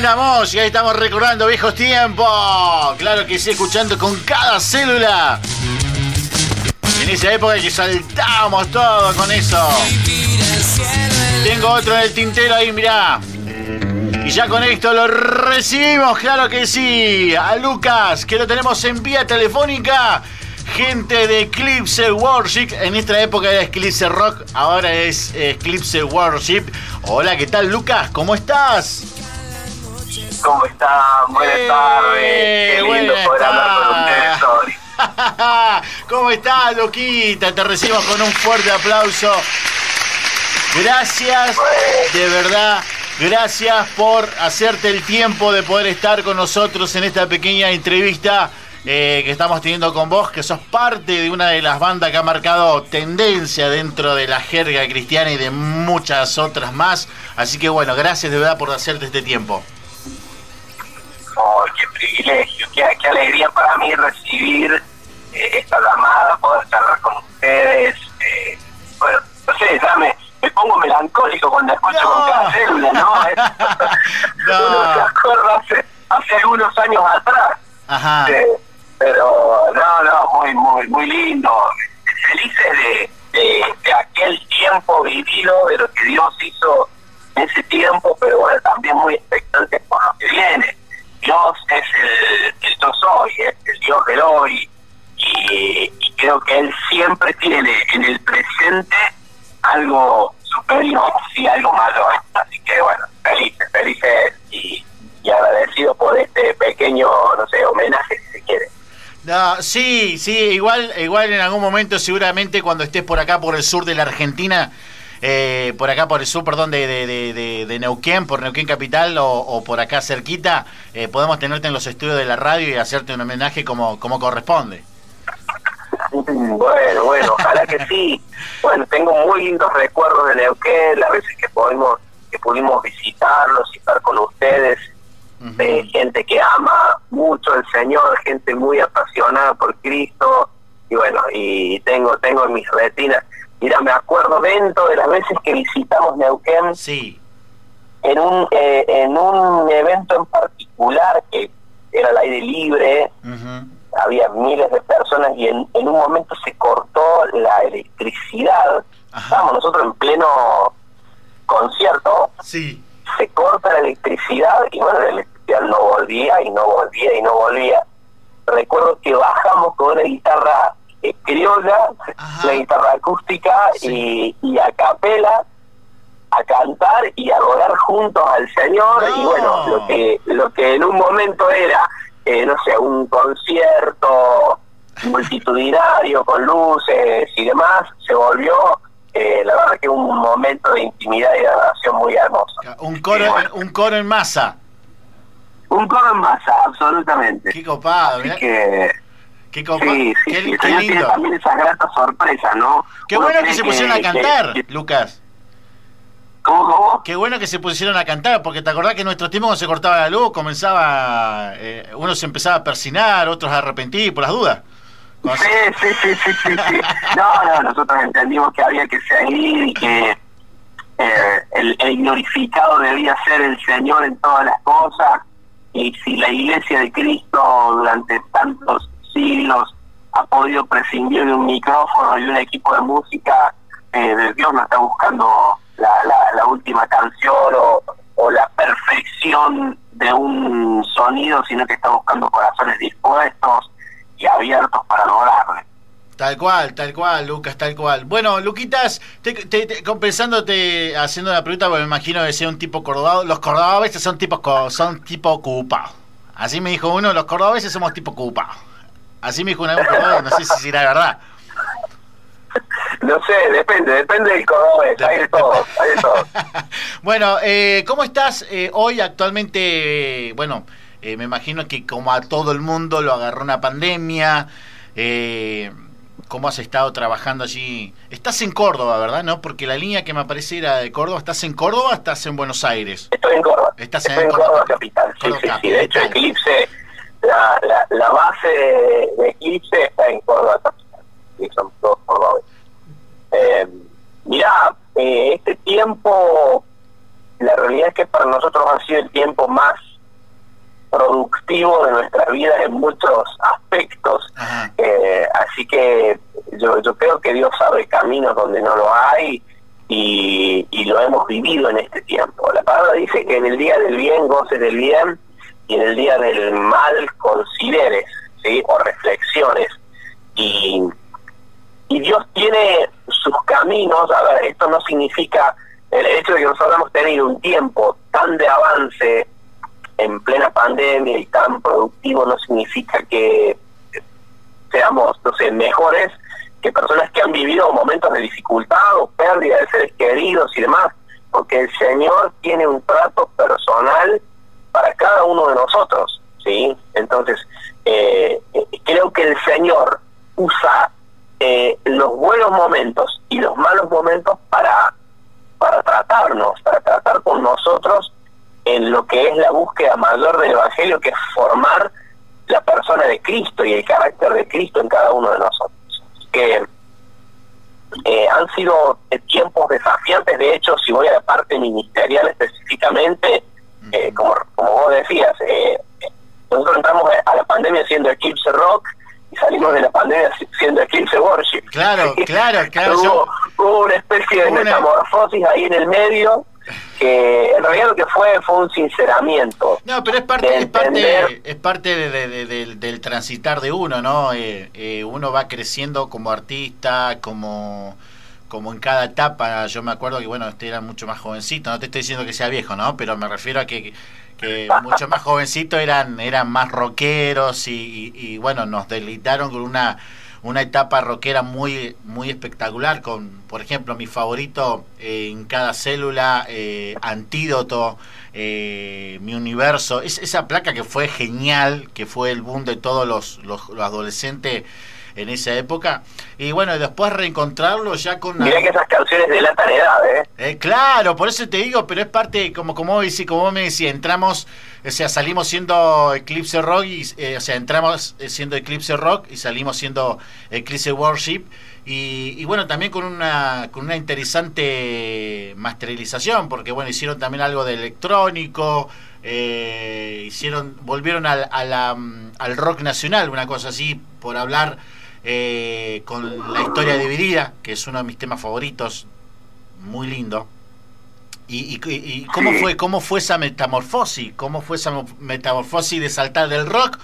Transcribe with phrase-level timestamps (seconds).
[0.00, 2.96] música, ahí estamos recordando viejos tiempos.
[2.96, 5.38] Claro que sí, escuchando con cada célula.
[7.02, 9.68] En esa época que saltábamos todo con eso.
[11.44, 13.20] Tengo otro en el tintero ahí, mirá.
[14.24, 17.34] Y ya con esto lo recibimos, claro que sí.
[17.36, 20.22] A Lucas, que lo tenemos en vía telefónica.
[20.74, 22.68] Gente de Eclipse Worship.
[22.72, 26.64] En esta época era Eclipse Rock, ahora es Eclipse Worship.
[27.02, 28.08] Hola, ¿qué tal, Lucas?
[28.12, 29.09] ¿Cómo estás?
[30.42, 31.00] ¿Cómo están?
[31.28, 32.74] Buenas Eh, tardes.
[32.76, 34.74] Qué lindo poder hablar con ustedes hoy.
[36.08, 37.54] ¿Cómo estás, Luquita?
[37.54, 39.32] Te recibimos con un fuerte aplauso.
[40.82, 41.56] Gracias,
[42.12, 42.80] de verdad,
[43.18, 48.50] gracias por hacerte el tiempo de poder estar con nosotros en esta pequeña entrevista
[48.84, 52.16] eh, que estamos teniendo con vos, que sos parte de una de las bandas que
[52.18, 57.08] ha marcado tendencia dentro de la jerga cristiana y de muchas otras más.
[57.36, 59.64] Así que bueno, gracias de verdad por hacerte este tiempo.
[61.80, 64.82] Qué privilegio, qué, qué alegría para mí recibir
[65.32, 67.96] eh, esta llamada, poder charlar con ustedes.
[68.20, 68.58] eh,
[68.98, 72.12] bueno, no sé, ya me, me pongo melancólico cuando escucho No.
[72.12, 73.14] con cada célula, ¿no?
[74.46, 74.66] No.
[74.66, 77.50] Uno se acuerda hace, hace algunos años atrás.
[77.88, 78.26] Ajá.
[78.30, 78.46] Eh,
[78.98, 81.50] pero no, no, muy, muy, muy lindo.
[82.28, 86.88] Felices de, de, de aquel tiempo vivido, de lo que Dios hizo
[87.36, 90.76] en ese tiempo, pero bueno, también muy expectantes por lo que viene.
[91.22, 94.70] Dios es el, el yo soy, es el Dios del hoy,
[95.16, 98.96] y, y creo que Él siempre tiene en el presente
[99.62, 102.12] algo superior y algo mayor.
[102.34, 104.84] Así que bueno, felices, felices y,
[105.22, 108.68] y agradecido por este pequeño, no sé, homenaje si se quiere.
[109.24, 113.62] No, sí, sí, igual, igual en algún momento seguramente cuando estés por acá por el
[113.62, 114.72] sur de la Argentina,
[115.22, 118.66] eh, por acá por el sur, perdón, de, de, de, de- de Neuquén, por Neuquén
[118.66, 122.68] Capital o, o por acá cerquita, eh, podemos tenerte en los estudios de la radio
[122.68, 124.82] y hacerte un homenaje como, como corresponde.
[126.12, 128.20] Bueno, bueno, ojalá que sí.
[128.62, 131.98] Bueno, tengo muy lindos recuerdos de Neuquén, las veces que pudimos,
[132.30, 134.78] que pudimos visitarlos y estar con ustedes,
[135.40, 140.50] de gente que ama mucho al Señor, gente muy apasionada por Cristo,
[140.90, 143.24] y bueno, y tengo, tengo en mis retinas,
[143.60, 147.20] mira, me acuerdo dentro de las veces que visitamos Neuquén, Sí,
[148.02, 151.50] en un, eh, en un evento en particular que
[151.92, 153.12] era al aire libre,
[154.04, 158.84] había miles de personas y en, en un momento se cortó la electricidad.
[159.12, 159.24] Ajá.
[159.24, 160.26] Estábamos nosotros en pleno
[161.46, 162.82] concierto, sí,
[163.18, 167.34] se corta la electricidad y bueno, la electricidad no volvía y no volvía y no
[167.34, 167.82] volvía.
[168.46, 172.44] Recuerdo que bajamos con una guitarra eh, criolla, Ajá.
[172.44, 174.36] una guitarra acústica Sí.
[174.42, 175.44] y, y a capela
[176.32, 179.30] a cantar y a adorar juntos al Señor y No.
[179.30, 181.88] bueno, lo que, lo que en un momento era,
[182.24, 184.60] eh, no sé, un concierto
[185.04, 188.54] multitudinario con luces y demás, se volvió,
[189.12, 192.54] eh, la verdad que un momento de intimidad y de adoración muy hermoso.
[192.80, 193.50] un coro, bueno.
[193.54, 194.56] un coro en masa.
[195.68, 197.50] Un coro en masa, absolutamente.
[197.52, 198.92] Qué copado, Así mirá, que,
[199.50, 201.06] qué sí, sí, qué, sí, qué lindo.
[201.06, 202.84] también esas gratas sorpresas, ¿no?
[203.08, 205.20] Qué Uno bueno que se pusieron a cantar, que- Lucas.
[206.42, 207.02] ¿Cómo, cómo?
[207.04, 209.58] Qué bueno que se pusieron a cantar, porque te acordás que en nuestro tiempo cuando
[209.58, 214.22] se cortaba la luz, comenzaba, eh, uno se empezaba a persinar, otros a arrepentir por
[214.22, 214.60] las dudas.
[215.22, 215.48] Sí,
[215.80, 216.54] sí, sí, sí, sí.
[217.16, 220.16] No, no, nosotros entendimos que había que seguir y que
[220.96, 225.20] eh, el, el glorificado debía ser el Señor en todas las cosas.
[225.74, 229.74] Y si la iglesia de Cristo durante tantos siglos
[230.12, 233.54] ha podido prescindir de un micrófono y un equipo de música,
[233.92, 235.90] eh, Dios no está buscando la,
[236.34, 237.34] la, última canción
[238.16, 243.70] o, la perfección de un sonido, sino que está buscando corazones dispuestos
[244.18, 245.64] y abiertos para lograrle.
[246.16, 248.04] Tal cual, tal cual, Lucas, tal cual.
[248.04, 252.58] Bueno, Luquitas, te, te- te- compensándote, haciendo la pregunta, porque me imagino que sea un
[252.58, 253.24] tipo cordobado.
[253.24, 255.92] Los cordobeses son tipos son tipo ocupados.
[256.34, 258.56] Así me dijo uno, los cordobeses somos tipo ocupados.
[259.20, 261.18] Así me dijo una vez un cordobés, no sé si será verdad.
[263.02, 266.26] No sé, depende, depende del cordobés, hay de todo, hay de todo.
[267.02, 270.32] bueno, eh, ¿cómo estás eh, hoy actualmente?
[270.36, 270.66] bueno,
[271.02, 274.48] eh, me imagino que como a todo el mundo lo agarró una pandemia.
[274.96, 275.70] eh,
[276.28, 277.92] ¿Cómo has estado trabajando allí?
[278.10, 279.24] Estás en Córdoba, ¿verdad?
[279.24, 279.40] ¿No?
[279.40, 281.18] Porque la línea que me aparece era de Córdoba.
[281.18, 283.08] ¿Estás en Córdoba o estás en Buenos Aires?
[283.10, 285.12] Estoy en Córdoba, Estás estoy en Córdoba Córdoba capital.
[285.14, 285.98] sí, Córdoba sí, sí, de hecho.
[285.98, 286.68] Eclipse,
[287.22, 291.00] la, la, la base de, de Eclipse está en Córdoba capital,
[291.38, 292.50] sí, son todos cordobeses.
[293.32, 293.68] Eh,
[294.24, 296.64] mirá, eh, este tiempo,
[297.38, 299.74] la realidad es que para nosotros ha sido el tiempo más
[300.90, 304.26] productivo de nuestra vida en muchos aspectos.
[304.78, 306.18] Eh, así que
[306.52, 309.42] yo, yo creo que Dios abre caminos donde no lo hay
[309.88, 312.50] y, y, lo hemos vivido en este tiempo.
[312.52, 315.18] La palabra dice que en el día del bien goces del bien
[315.70, 318.04] y en el día del mal consideres,
[318.42, 318.60] ¿sí?
[318.66, 319.68] O reflexiones.
[320.34, 320.82] Y,
[321.88, 325.54] y Dios tiene sus caminos, a ver, esto no significa
[325.92, 329.28] el hecho de que nosotros hemos tenido un tiempo tan de avance
[329.98, 333.56] en plena pandemia y tan productivo no significa que
[334.72, 336.10] seamos, no sé, mejores
[336.62, 340.88] que personas que han vivido momentos de dificultad o pérdida de seres queridos y demás,
[341.30, 344.20] porque el Señor tiene un trato personal
[344.72, 346.76] para cada uno de nosotros, ¿sí?
[346.94, 347.38] Entonces,
[347.84, 348.40] eh,
[348.84, 350.00] creo que el Señor
[350.36, 350.90] usa
[351.38, 354.94] eh, los buenos momentos y los malos momentos para,
[355.58, 358.12] para tratarnos, para tratar con nosotros
[358.64, 361.90] en lo que es la búsqueda mayor del Evangelio, que es formar
[362.46, 366.02] la persona de Cristo y el carácter de Cristo en cada uno de nosotros.
[366.30, 366.64] Que
[368.04, 373.42] eh, han sido tiempos desafiantes, de hecho, si voy a la parte ministerial específicamente,
[373.92, 375.78] eh, como, como vos decías, eh,
[376.50, 378.88] nosotros entramos a la pandemia siendo Eclipse Rock
[379.30, 381.62] y salimos de la pandemia siendo Eclipse Worship.
[381.70, 383.26] Claro, claro, claro.
[383.56, 386.44] hubo, una especie de metamorfosis ahí en el medio
[386.98, 389.78] que en realidad lo que fue fue un sinceramiento.
[389.84, 394.32] No, pero es parte, es parte, es parte del, transitar de uno, ¿no?
[394.32, 397.96] Eh, eh, uno va creciendo como artista, como
[398.50, 401.78] como en cada etapa, yo me acuerdo que, bueno, este era mucho más jovencito, no
[401.78, 402.98] te estoy diciendo que sea viejo, ¿no?
[402.98, 403.94] Pero me refiero a que,
[404.36, 409.96] que mucho más jovencito eran, eran más rockeros y, y bueno, nos deleitaron con una
[410.42, 416.46] una etapa rockera muy, muy espectacular, con, por ejemplo, mi favorito eh, en cada célula,
[416.48, 417.98] eh, Antídoto,
[418.32, 423.06] eh, Mi Universo, es, esa placa que fue genial, que fue el boom de todos
[423.06, 424.64] los, los, adolescentes
[425.20, 426.02] en esa época.
[426.38, 428.38] Y bueno, después reencontrarlo ya con...
[428.38, 430.58] Mira que esas canciones de la edad, ¿eh?
[430.58, 434.46] Claro, por eso te digo, pero es parte, como, como, como me decía, entramos
[434.84, 439.26] o sea, salimos siendo Eclipse Rock, y, eh, o sea, entramos eh, siendo Eclipse Rock
[439.30, 440.18] y salimos siendo
[440.50, 441.44] Eclipse Worship.
[441.84, 447.74] Y, bueno, también con una, con una interesante masterización, porque bueno, hicieron también algo de
[447.74, 448.88] electrónico,
[449.24, 454.78] eh, hicieron, volvieron al, al rock nacional, una cosa así, por hablar
[456.04, 459.06] con la historia dividida, que es uno de mis temas favoritos,
[459.82, 460.46] muy lindo.
[461.48, 464.32] ¿Y, y, cómo fue cómo fue esa metamorfosis?
[464.36, 466.98] ¿Cómo fue esa metamorfosis de saltar del rock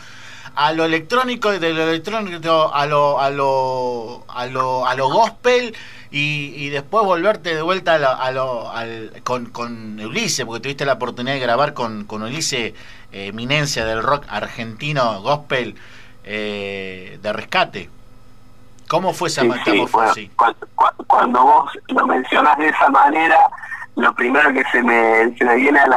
[0.54, 5.74] a lo electrónico y del electrónico a lo a lo a lo, a lo gospel
[6.10, 11.34] y, después volverte de vuelta a lo, al, con, con Ulises, porque tuviste la oportunidad
[11.34, 12.72] de grabar con, con Ulises,
[13.12, 15.74] eh, eminencia del rock argentino, gospel,
[16.24, 17.90] eh, de rescate.
[18.88, 20.30] ¿Cómo fue esa metamorfosis?
[21.06, 23.38] cuando, vos lo mencionas de esa manera,
[23.96, 25.96] lo primero que se me, se me viene a la,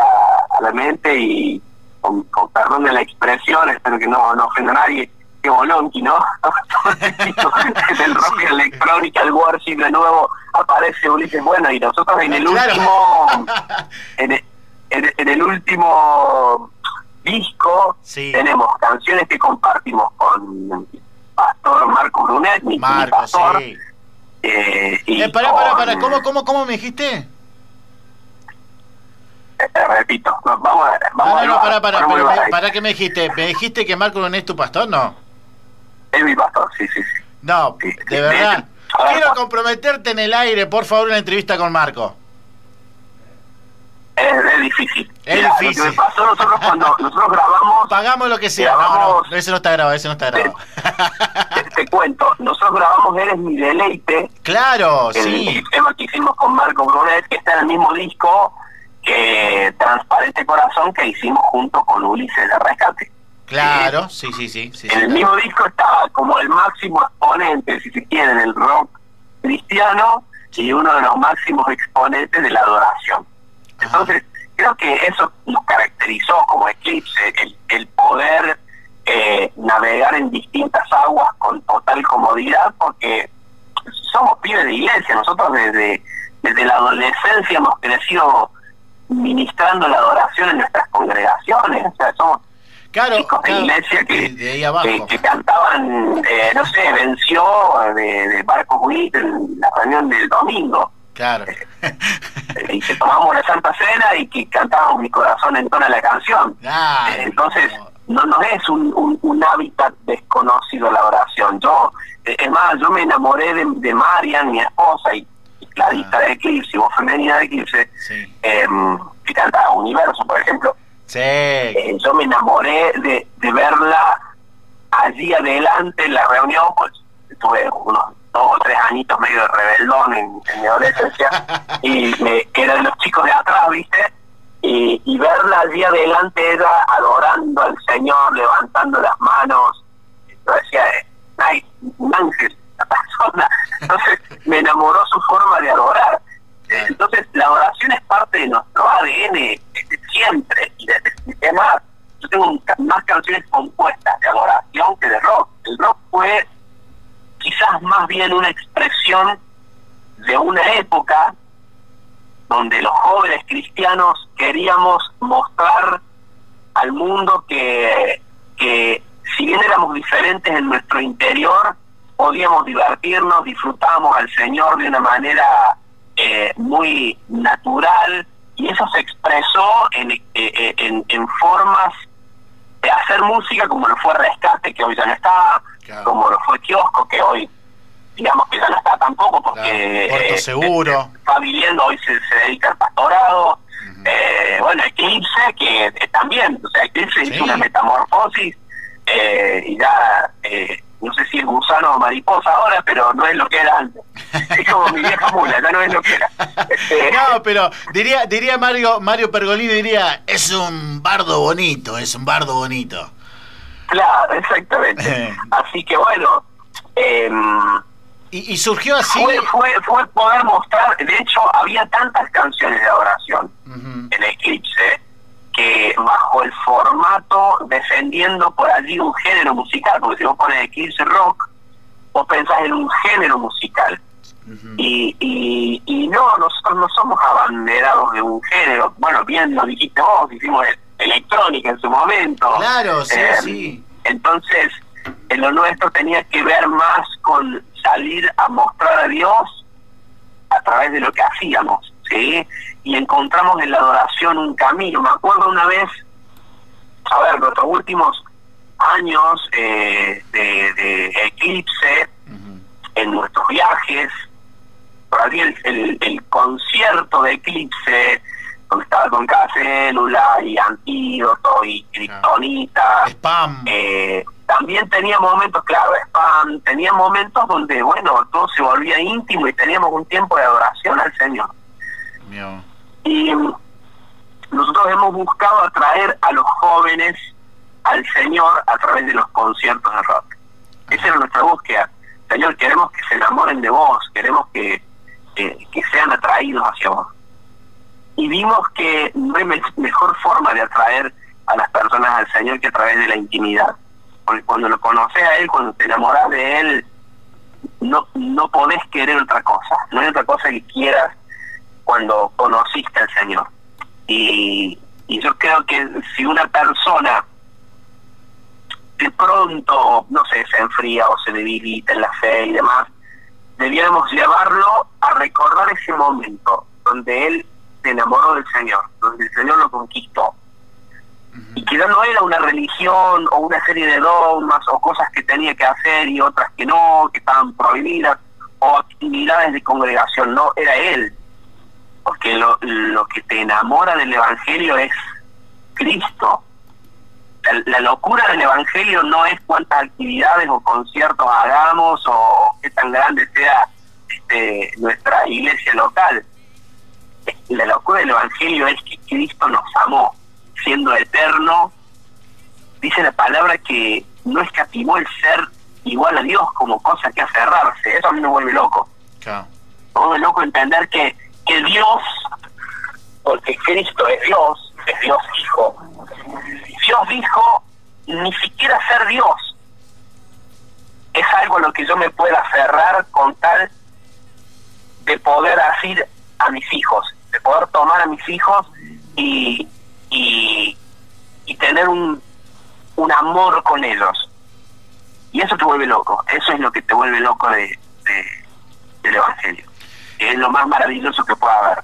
[0.58, 1.62] a la mente y
[2.02, 5.10] con, perdón de la expresión, espero que no, no ofenda a nadie,
[5.42, 6.16] que bolonqui, ¿no?
[8.06, 13.28] el rock electrónica, el worship de nuevo aparece Ulises Bueno y nosotros en el último
[14.18, 14.44] en el,
[14.90, 16.72] en, el último
[17.24, 20.88] disco tenemos canciones que compartimos con
[21.40, 23.60] Pastor Marco Brunet, mi, Marco, pastor.
[23.60, 23.78] Sí.
[24.44, 27.28] Eh, y eh, para, para, para, ¿cómo, cómo, cómo me dijiste?
[29.98, 32.08] repito, vamos a vamos no, no, para, para,
[32.50, 33.30] para, ¿qué me dijiste?
[33.36, 34.88] ¿Me dijiste que Marco no es tu pastor?
[34.88, 35.16] No.
[36.12, 37.24] Es mi pastor, sí, sí, sí.
[37.42, 38.66] No, de verdad.
[39.12, 42.16] Quiero comprometerte en el aire, por favor, una entrevista con Marco.
[44.20, 45.12] Es, difícil.
[45.26, 45.86] Es difícil.
[45.86, 47.90] Lo que pasó nosotros cuando nosotros grabamos.
[47.90, 48.74] Pagamos lo que sea.
[48.74, 50.56] no, no, ese no está grabado, ese no está grabado.
[51.76, 54.30] Te, cuento, nosotros grabamos Eres mi deleite.
[54.44, 55.48] Claro, sí.
[55.58, 58.54] El tema que hicimos con Marco Brunet, que está en el mismo disco,
[59.04, 63.12] que Transparente Corazón que hicimos junto con Ulises de Rescate.
[63.46, 64.72] Claro, sí, sí, sí.
[64.76, 69.00] sí en el mismo disco estaba como el máximo exponente, si se quiere, del rock
[69.42, 70.24] cristiano
[70.60, 73.26] y uno de los máximos exponentes de la adoración.
[73.82, 74.24] Entonces,
[74.56, 78.60] creo que eso nos caracterizó como Eclipse, el, el poder
[79.06, 83.30] eh, navegar en distintas aguas con total comodidad, porque
[84.12, 86.04] somos pibes de iglesia, nosotros desde,
[86.44, 88.52] desde la adolescencia hemos crecido
[89.08, 91.86] ministrando la adoración en nuestras congregaciones.
[91.88, 92.40] O sea, somos
[92.92, 94.36] claro, chicos de iglesia que,
[95.08, 97.44] que, cantaban, eh, no sé, venció
[97.96, 100.92] de, de Barco Witt en la reunión del domingo.
[101.20, 101.44] Claro.
[102.70, 106.56] y que tomamos la Santa Cena y que cantábamos Mi Corazón en toda la canción.
[107.18, 107.74] Entonces,
[108.08, 111.60] no, no es un, un, hábitat desconocido la oración.
[111.60, 111.92] Yo,
[112.24, 115.28] es más, yo me enamoré de, de Marian, mi esposa, y,
[115.76, 116.22] Clarita ah.
[116.22, 117.92] de Eclipse, voz femenina de Eclipse,
[118.42, 120.74] em, que canta Universo, por ejemplo.
[121.06, 121.20] Sí.
[121.20, 124.22] Eh, yo me enamoré de, de verla
[124.92, 126.94] allí adelante en la reunión, pues
[127.40, 131.30] tuve unos dos o tres añitos medio de rebeldón en, mi adolescencia
[131.82, 134.14] y me, eran los chicos de atrás, ¿viste?
[134.62, 139.84] Y, y verla allí adelante ella adorando al Señor, levantando las manos.
[140.28, 140.84] Yo decía,
[141.38, 141.66] ay,
[141.98, 143.50] un ángel, la persona.
[143.82, 146.22] Entonces me enamoró su forma de adorar.
[146.70, 149.34] Entonces la oración es parte de nuestro ADN
[149.74, 150.72] desde siempre.
[150.78, 151.78] Y desde, más,
[152.20, 155.50] yo tengo más canciones compuestas de adoración que de rock.
[155.66, 156.48] El rock fue
[157.40, 159.40] quizás más bien una expresión
[160.18, 161.34] de una época
[162.50, 166.02] donde los jóvenes cristianos queríamos mostrar
[166.74, 168.22] al mundo que,
[168.58, 169.04] que
[169.38, 171.76] si bien éramos diferentes en nuestro interior,
[172.16, 175.78] podíamos divertirnos, disfrutábamos al Señor de una manera
[176.16, 181.94] eh, muy natural y eso se expresó en, eh, eh, en, en formas
[182.82, 185.62] de hacer música como lo fue Rescate, que hoy ya no está,
[186.04, 187.50] como lo fue Kiosco, que hoy
[188.16, 191.10] digamos que ya no está tampoco porque eh, Seguro.
[191.18, 192.14] está viviendo, hoy se,
[192.46, 193.60] dedica al pastorado.
[194.06, 198.56] eh, bueno, Eclipse, que eh, también, o sea, Eclipse hizo una metamorfosis
[199.06, 203.36] eh, y ya, eh, no sé si es gusano o mariposa ahora, pero no es
[203.36, 204.02] lo que era antes.
[204.34, 206.30] Es como mi vieja mula, ya no es lo que era.
[206.70, 212.26] Este, no, pero diría diría Mario Mario Pergolini, diría, es un bardo bonito, es un
[212.26, 213.10] bardo bonito.
[213.88, 215.36] Claro, exactamente.
[215.52, 216.44] Así que bueno,
[216.96, 217.32] eh,
[218.32, 219.20] y, surgió así.
[219.24, 225.02] Fue, fue, fue, poder mostrar, de hecho, había tantas canciones de oración en Eclipse
[225.60, 231.04] que bajo el formato defendiendo por allí un género musical, porque si vos pones Eclipse
[231.04, 231.50] Rock,
[232.14, 234.00] vos pensás en un género musical.
[234.78, 238.94] y, y, y, no, nosotros no somos abanderados de un género.
[238.98, 240.66] Bueno, bien lo dijiste vos, hicimos
[240.98, 242.56] electrónica en su momento.
[242.58, 243.86] Claro, sí, eh, sí.
[244.06, 244.72] Entonces,
[245.30, 249.66] en lo nuestro tenía que ver más con salir a mostrar a Dios
[250.50, 252.48] a través de lo que hacíamos, ¿sí?
[252.84, 255.02] Y encontramos en la adoración un camino.
[255.02, 255.90] Me acuerdo una vez,
[257.12, 258.24] a ver, nuestros últimos
[258.80, 262.10] años eh, de, eclipse,
[262.96, 264.12] en nuestros viajes,
[265.10, 268.22] por ahí el, el, concierto de eclipse,
[268.70, 273.06] donde estaba con cada célula y antídoto y criptonita.
[273.66, 279.54] Eh, también tenía momentos, claro, spam, tenía momentos donde, bueno, todo se volvía íntimo y
[279.54, 281.50] teníamos un tiempo de adoración al Señor.
[283.04, 283.32] Y
[284.52, 287.16] nosotros hemos buscado atraer a los jóvenes
[287.84, 290.36] al Señor a través de los conciertos de rock.
[290.90, 291.90] Esa era nuestra búsqueda.
[292.30, 294.82] Señor, queremos que se enamoren de vos, queremos que,
[295.36, 297.08] que sean atraídos hacia vos.
[298.16, 299.46] Y vimos que no hay
[299.78, 301.14] mejor forma de atraer
[301.48, 303.76] a las personas al Señor que a través de la intimidad
[304.30, 306.86] porque cuando lo conoces a él, cuando te enamoras de él,
[307.82, 311.16] no, no podés querer otra cosa, no hay otra cosa que quieras
[311.90, 313.48] cuando conociste al Señor.
[314.06, 314.78] Y,
[315.08, 317.26] y yo creo que si una persona
[319.00, 322.88] de pronto, no sé, se enfría o se debilita en la fe y demás,
[323.58, 327.46] debiéramos llevarlo a recordar ese momento donde él
[327.82, 330.36] se enamoró del Señor, donde el Señor lo conquistó,
[331.56, 335.56] y que no era una religión o una serie de dogmas o cosas que tenía
[335.56, 338.20] que hacer y otras que no, que estaban prohibidas,
[338.60, 341.16] o actividades de congregación, no, era él.
[342.10, 344.92] Porque lo, lo que te enamora del Evangelio es
[345.76, 346.44] Cristo.
[347.68, 353.28] La, locura del Evangelio no es cuántas actividades o conciertos hagamos o qué tan grande
[353.36, 353.70] sea
[354.10, 356.26] este, nuestra iglesia local.
[357.50, 360.16] La locura del Evangelio es que Cristo nos amó
[360.64, 361.72] siendo eterno,
[362.82, 365.48] dice la palabra que no escatimó el ser
[365.84, 368.00] igual a Dios como cosa que aferrarse.
[368.00, 368.90] Eso a mí me vuelve loco.
[369.24, 369.46] Me
[369.94, 371.16] vuelve loco entender que,
[371.50, 372.04] que Dios,
[373.24, 375.76] porque Cristo es Dios, es Dios Hijo,
[376.86, 377.64] Dios dijo
[378.06, 379.56] ni siquiera ser Dios.
[381.14, 383.70] Es algo a lo que yo me pueda aferrar con tal
[385.06, 386.06] de poder asir
[386.38, 388.68] a mis hijos, de poder tomar a mis hijos
[389.16, 389.68] y,
[390.12, 390.76] y,
[391.60, 392.22] tener un,
[392.96, 394.30] un amor con ellos.
[395.32, 397.78] Y eso te vuelve loco, eso es lo que te vuelve loco de,
[399.04, 399.69] del Evangelio.
[400.20, 401.84] Es lo más maravilloso que pueda haber.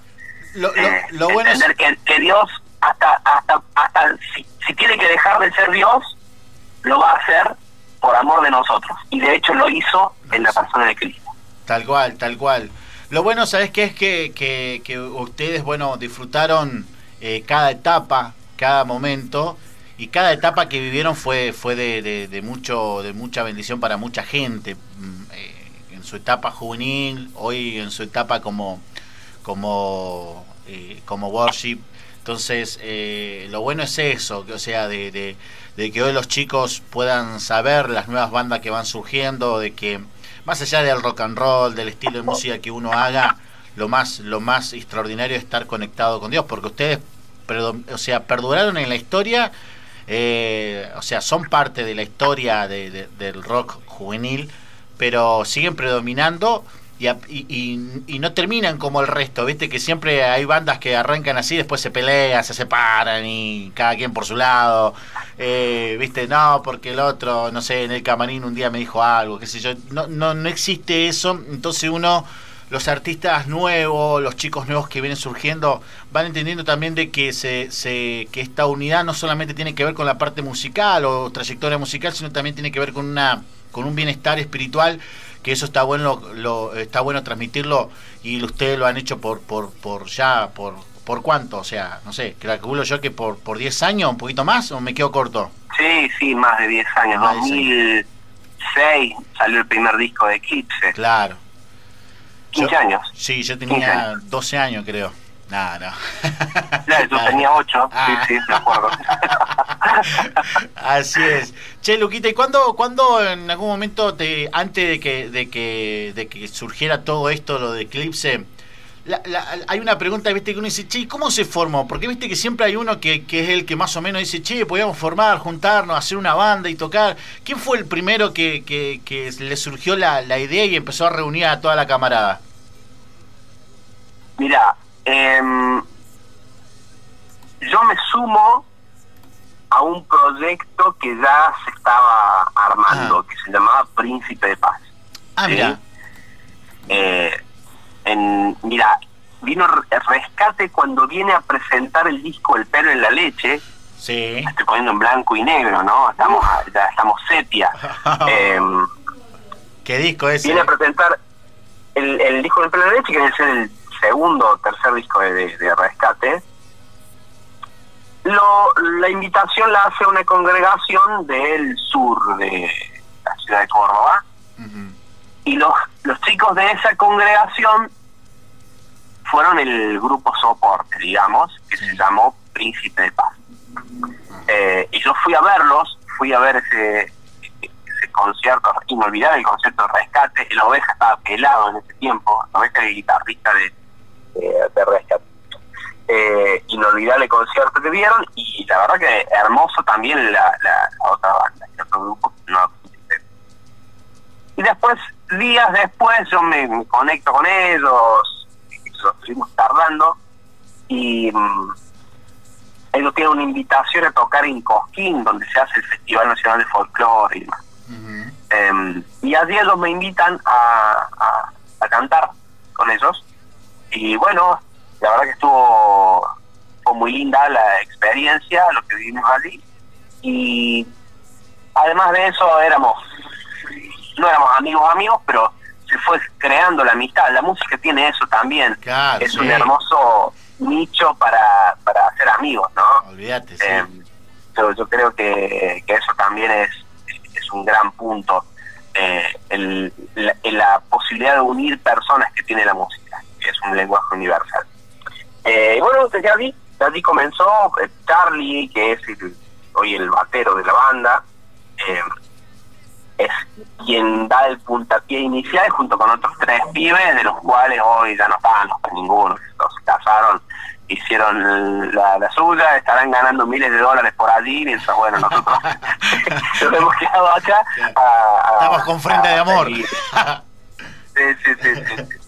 [0.54, 0.72] lo,
[1.12, 2.50] lo, bueno entender que, que, Dios,
[2.82, 6.18] hasta, hasta, hasta si, si tiene que dejar de ser Dios,
[6.84, 7.56] lo va a hacer
[8.00, 8.98] por amor de nosotros.
[9.10, 11.32] Y de hecho lo hizo en la persona de Cristo.
[11.66, 12.70] Tal cual, tal cual.
[13.10, 13.86] Lo bueno, ¿sabes qué?
[13.86, 16.86] Es que, que, que ustedes, bueno, disfrutaron
[17.22, 19.58] eh, cada etapa, cada momento,
[19.98, 24.24] y cada etapa que vivieron fue, fue de, de, mucho, de mucha bendición para mucha
[24.24, 24.76] gente.
[24.76, 25.55] Mm, eh,
[26.06, 28.80] su etapa juvenil, hoy en su etapa como,
[29.44, 31.80] como, eh, como worship.
[32.20, 32.80] Entonces,
[33.52, 35.36] lo bueno es eso, o sea, de,
[35.78, 40.00] de que hoy los chicos puedan saber las nuevas bandas que van surgiendo, de que
[40.46, 43.38] más allá del rock and roll, del estilo de música que uno haga,
[43.76, 47.00] lo más, lo más extraordinario es estar conectado con Dios, porque ustedes,
[47.92, 49.52] o sea, perduraron en la historia,
[50.08, 54.50] eh, o sea, son parte de la historia del rock juvenil,
[54.98, 56.64] pero siguen predominando
[56.98, 61.38] y, y, y, no terminan como el resto, viste que siempre hay bandas que arrancan
[61.38, 64.94] así, después se pelean, se separan y cada quien por su lado,
[65.38, 69.04] eh, viste, no, porque el otro, no sé, en el camarín un día me dijo
[69.04, 72.26] algo, qué sé yo, no, no, no existe eso, entonces uno,
[72.70, 75.82] los artistas nuevos, los chicos nuevos que vienen surgiendo,
[76.14, 79.96] van entendiendo también de que, se, se, que esta unidad no solamente tiene que ver
[79.96, 83.44] con la parte musical o trayectoria musical, sino también tiene que ver con una
[83.76, 85.02] con un bienestar espiritual
[85.44, 87.90] que eso está bueno lo, está bueno transmitirlo
[88.24, 92.14] y ustedes lo han hecho por por por ya por por cuánto o sea no
[92.14, 95.52] sé calculo yo que por por 10 años un poquito más o me quedo corto
[95.78, 97.22] sí sí más de 10 años.
[97.22, 100.94] 2006 salió el primer disco de Eclipse.
[100.94, 101.36] Claro.
[102.52, 103.02] 15 años.
[103.14, 105.12] Sí yo tenía 12 años creo.
[105.50, 105.92] No, no.
[106.86, 108.24] Claro, yo tenía ocho, sí, ah.
[108.26, 108.90] sí, de acuerdo.
[110.76, 111.54] Así es.
[111.82, 116.28] Che, Luquita, ¿y cuándo, cuándo en algún momento, te, antes de que, de, que, de
[116.28, 118.46] que surgiera todo esto, lo de Eclipse,
[119.68, 121.88] hay una pregunta, viste, que uno dice, che, ¿cómo se formó?
[121.88, 124.66] Porque viste que siempre hay uno que, es el que más o menos dice, che,
[124.66, 127.16] podíamos formar, juntarnos, hacer una banda y tocar.
[127.44, 131.46] ¿Quién fue el primero que, que, le surgió la, la idea y empezó a reunir
[131.46, 132.42] a toda la camarada?
[134.38, 135.40] Mira, eh,
[137.62, 138.66] yo me sumo
[139.76, 143.26] a un proyecto que ya se estaba armando, ah.
[143.30, 144.80] que se llamaba Príncipe de Paz.
[145.36, 145.78] Ah, mira.
[146.88, 147.44] Eh,
[148.06, 148.98] en, mira,
[149.42, 153.60] vino Rescate cuando viene a presentar el disco El pelo en la leche.
[153.98, 154.44] Sí.
[154.48, 156.10] Estoy poniendo en blanco y negro, ¿no?
[156.10, 157.70] Estamos, ya estamos sepia.
[158.30, 158.60] eh,
[159.84, 160.44] ¿Qué disco es?
[160.44, 161.20] Viene a presentar
[161.96, 164.94] el, el disco El pelo en la leche, que debe ser el segundo o tercer
[164.94, 166.42] disco de, Rescate,
[168.26, 172.72] lo, la invitación la hace una congregación del sur de
[173.24, 174.24] la ciudad de Córdoba.
[175.44, 177.92] Y los, los chicos de esa congregación
[179.26, 183.34] fueron el grupo soporte, digamos, que se llamó Príncipe de Paz.
[184.48, 187.14] Eh, y yo fui a verlos, fui a ver ese,
[187.52, 190.48] ese concierto inolvidable, el concierto de rescate.
[190.50, 193.74] El oveja estaba pelado en ese tiempo, la oveja de guitarrista de,
[194.74, 195.35] de rescate.
[196.08, 201.66] Eh, inolvidable concierto que dieron y la verdad que hermoso también la, la, otra banda,
[201.74, 202.34] el otro grupo.
[202.46, 202.72] No,
[204.58, 204.98] y después,
[205.38, 208.48] días después, yo me, conecto con ellos,
[208.86, 210.16] estuvimos tardando
[210.88, 211.74] y mm,
[212.94, 216.66] ellos tienen una invitación a tocar en Cosquín, donde se hace el Festival Nacional de
[216.66, 217.62] Folclore y demás.
[218.52, 222.30] Em, y allí ellos me invitan a, a cantar
[222.74, 223.26] con ellos
[223.92, 224.60] y bueno,
[225.02, 226.28] la verdad que estuvo
[226.84, 229.62] fue muy linda la experiencia, lo que vivimos allí.
[230.22, 230.88] Y
[231.74, 232.96] además de eso éramos,
[234.18, 235.52] no éramos amigos amigos, pero
[235.90, 237.32] se fue creando la amistad.
[237.34, 238.78] La música tiene eso también.
[239.20, 243.10] es un hermoso nicho para, para hacer amigos, ¿no?
[243.10, 243.84] Olvídate, eh,
[244.56, 246.70] yo, creo que, que, eso también es,
[247.34, 248.46] es un gran punto.
[248.94, 254.16] Eh, el, la, la posibilidad de unir personas que tiene la música es un lenguaje
[254.16, 254.65] universal.
[256.16, 257.46] Bueno, desde allí, allí comenzó
[257.82, 259.02] eh, Charlie, que es
[259.74, 261.24] hoy el batero de la banda,
[261.88, 262.02] eh,
[263.18, 263.32] es
[263.86, 268.28] quien da el puntapié inicial junto con otros tres pibes, de los cuales hoy ya
[268.28, 270.42] no están ninguno, los casaron,
[270.88, 275.58] hicieron la, suya, estarán ganando miles de dólares por allí, mientras, bueno, nosotros
[276.62, 277.66] nos hemos quedado acá.
[278.54, 279.68] Estamos con frente de amor.
[279.68, 279.86] sí,
[281.16, 281.76] sí, sí.
[281.76, 282.20] sí.